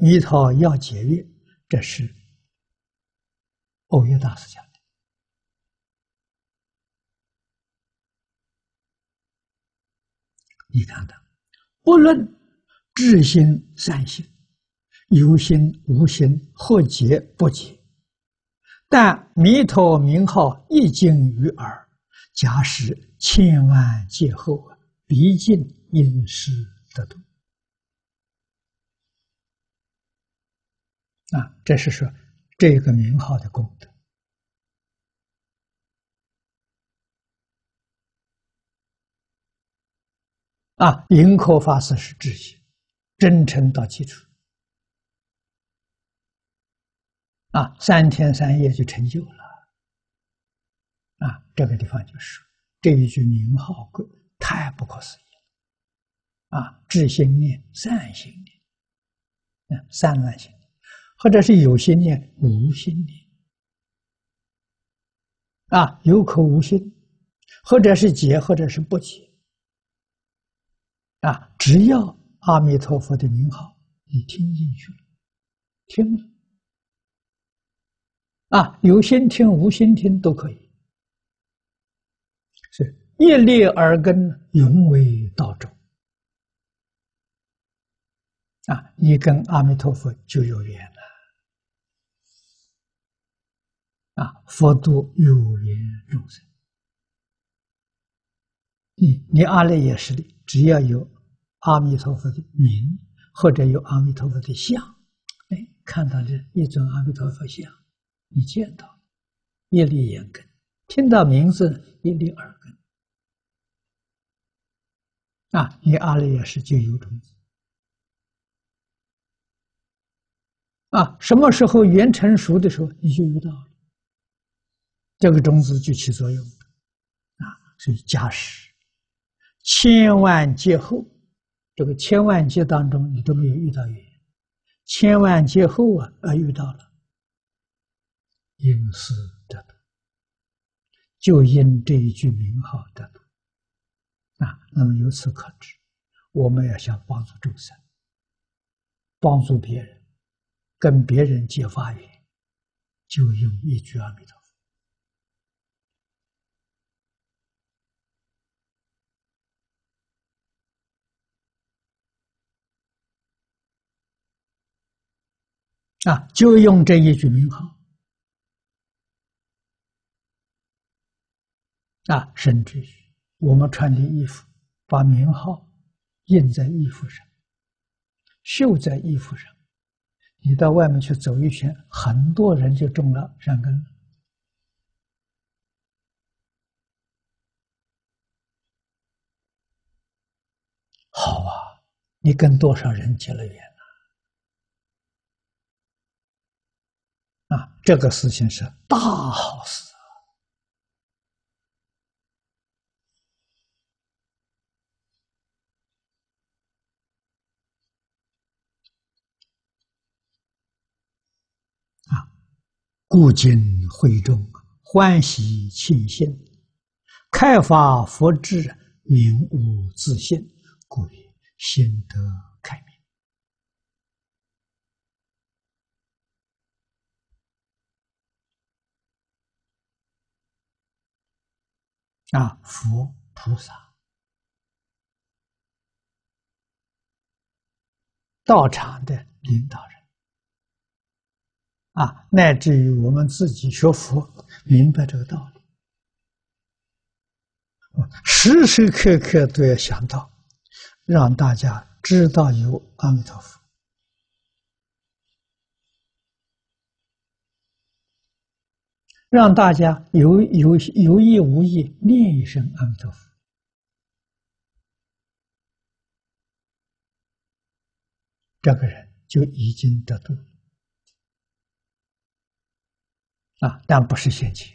[0.00, 1.24] 弥陀要解约，
[1.68, 2.12] 这是
[3.88, 4.70] 欧耶大师讲的。
[10.68, 11.16] 你看看，
[11.82, 12.36] 不论
[12.94, 14.26] 智心善心，
[15.08, 17.78] 有心无心，或结不结，
[18.88, 21.88] 但弥陀名号一经于耳，
[22.32, 26.50] 假使千万劫后啊，毕竟因师
[26.94, 27.18] 得度。
[31.32, 32.12] 啊，这是说
[32.58, 33.92] 这个名号的功德。
[40.76, 42.60] 啊，迎客法师是智心，
[43.16, 44.28] 真诚到基础。
[47.52, 49.44] 啊，三天三夜就成就了。
[51.18, 52.44] 啊，这个地方就是
[52.80, 53.90] 这一句名号，
[54.38, 56.58] 太不可思议了。
[56.58, 60.63] 啊，智心念、善心念、啊，善乱心念，
[61.24, 63.18] 或者是有心念、无心念。
[65.68, 66.94] 啊，有口无心，
[67.64, 69.26] 或者是解，或者是不解。
[71.20, 74.98] 啊，只要阿弥陀佛的名号，你听进去了，
[75.86, 76.22] 听了，
[78.58, 80.70] 啊，有心听、无心听都可以，
[82.70, 85.74] 是一粒耳根，永为道种。
[88.66, 90.96] 啊，你跟阿弥陀佛就有缘了，
[94.14, 96.44] 啊，佛度有缘众生，
[98.94, 101.12] 你你阿赖耶识里只要有。
[101.66, 102.98] 阿弥陀佛的名，
[103.32, 104.84] 或者有阿弥陀佛的像，
[105.48, 107.72] 哎，看到这一尊阿弥陀佛像，
[108.28, 109.00] 你见到
[109.70, 110.46] 一粒眼根，
[110.88, 112.78] 听到名字一粒耳根，
[115.58, 117.32] 啊，你阿赖耶识就有种子，
[120.90, 123.73] 啊，什么时候缘成熟的时候，你就遇到了，
[125.24, 127.46] 这个种子就起作用，啊，
[127.78, 128.68] 所以加持，
[129.62, 131.02] 千万劫后。
[131.74, 134.04] 这个千万劫当中，你都没有遇到缘，
[134.84, 136.92] 千万劫后啊，而遇到了，
[138.56, 139.14] 因是
[139.48, 139.74] 得度，
[141.18, 143.20] 就因这一句名号得度
[144.44, 144.60] 啊。
[144.72, 145.74] 那么由此可知，
[146.32, 147.74] 我们要想帮助众生，
[149.20, 150.04] 帮助别人，
[150.78, 152.10] 跟别人结发缘，
[153.08, 154.43] 就用一句阿弥陀。
[166.04, 167.64] 啊，就用这一句名号
[172.06, 172.86] 啊，甚至于
[173.38, 174.46] 我们穿的衣服，
[174.86, 175.66] 把名号
[176.26, 177.26] 印在衣服上，
[178.42, 179.50] 绣在衣服上，
[180.42, 183.84] 你到外面去走一圈，很多人就中了善根了。
[191.08, 191.82] 好啊，
[192.20, 193.64] 你跟多少人结了缘？
[197.48, 199.84] 啊，这个事情是大好事
[212.06, 212.24] 啊！
[213.06, 214.50] 故今会众
[214.82, 216.34] 欢喜庆幸，
[217.30, 218.62] 开发佛智，
[219.02, 220.40] 明悟自信，
[220.88, 222.16] 故也心得
[222.62, 222.94] 开明。
[232.34, 233.94] 啊，佛菩萨
[238.44, 240.02] 道场的领导人
[241.92, 244.34] 啊，乃至于我们自己学佛，
[244.64, 245.60] 明白这个道理，
[248.24, 250.28] 时时刻刻都要想到，
[251.04, 253.53] 让大家知道有阿弥陀佛。
[259.34, 263.18] 让大家有有有意无意念一声阿弥陀佛，
[268.62, 270.34] 这个人就已经得度
[273.58, 273.82] 啊！
[273.88, 274.72] 但不是现前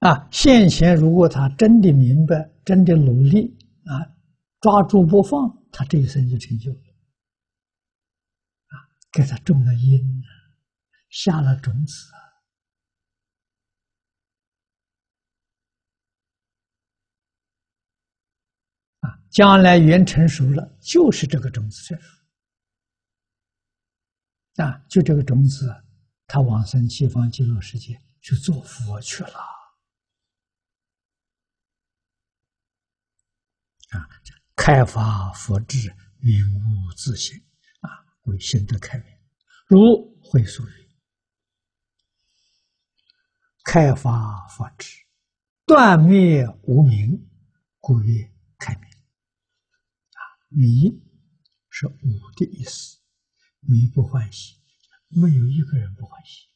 [0.00, 0.28] 啊！
[0.30, 3.56] 现前如果他真的明白，真的努力
[3.86, 4.04] 啊，
[4.60, 6.80] 抓住不放，他这一生就成就了
[8.66, 8.92] 啊！
[9.10, 10.22] 给他种了因。
[11.08, 12.12] 下了种子
[19.00, 19.18] 啊！
[19.30, 22.08] 将来缘成熟了，就是这个种子成熟。
[24.62, 25.72] 啊，就这个种子，
[26.26, 29.38] 他往生西方极乐世界去做佛去了。
[33.90, 34.08] 啊，
[34.56, 35.88] 开发佛智，
[36.18, 37.38] 明悟自性，
[37.80, 37.88] 啊，
[38.24, 39.06] 为心得开明。
[39.68, 39.78] 如
[40.22, 40.87] 会所语，
[43.70, 45.04] 开发佛智，
[45.66, 47.28] 断灭无明，
[47.80, 48.88] 故曰开明。
[48.88, 50.98] 啊，迷
[51.68, 52.98] 是无的意思。
[53.60, 54.58] 迷不欢喜，
[55.08, 56.48] 没有一个人不欢喜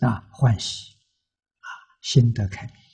[0.00, 0.28] 啊！
[0.32, 0.96] 欢喜
[1.60, 1.70] 啊，
[2.00, 2.85] 心得开明。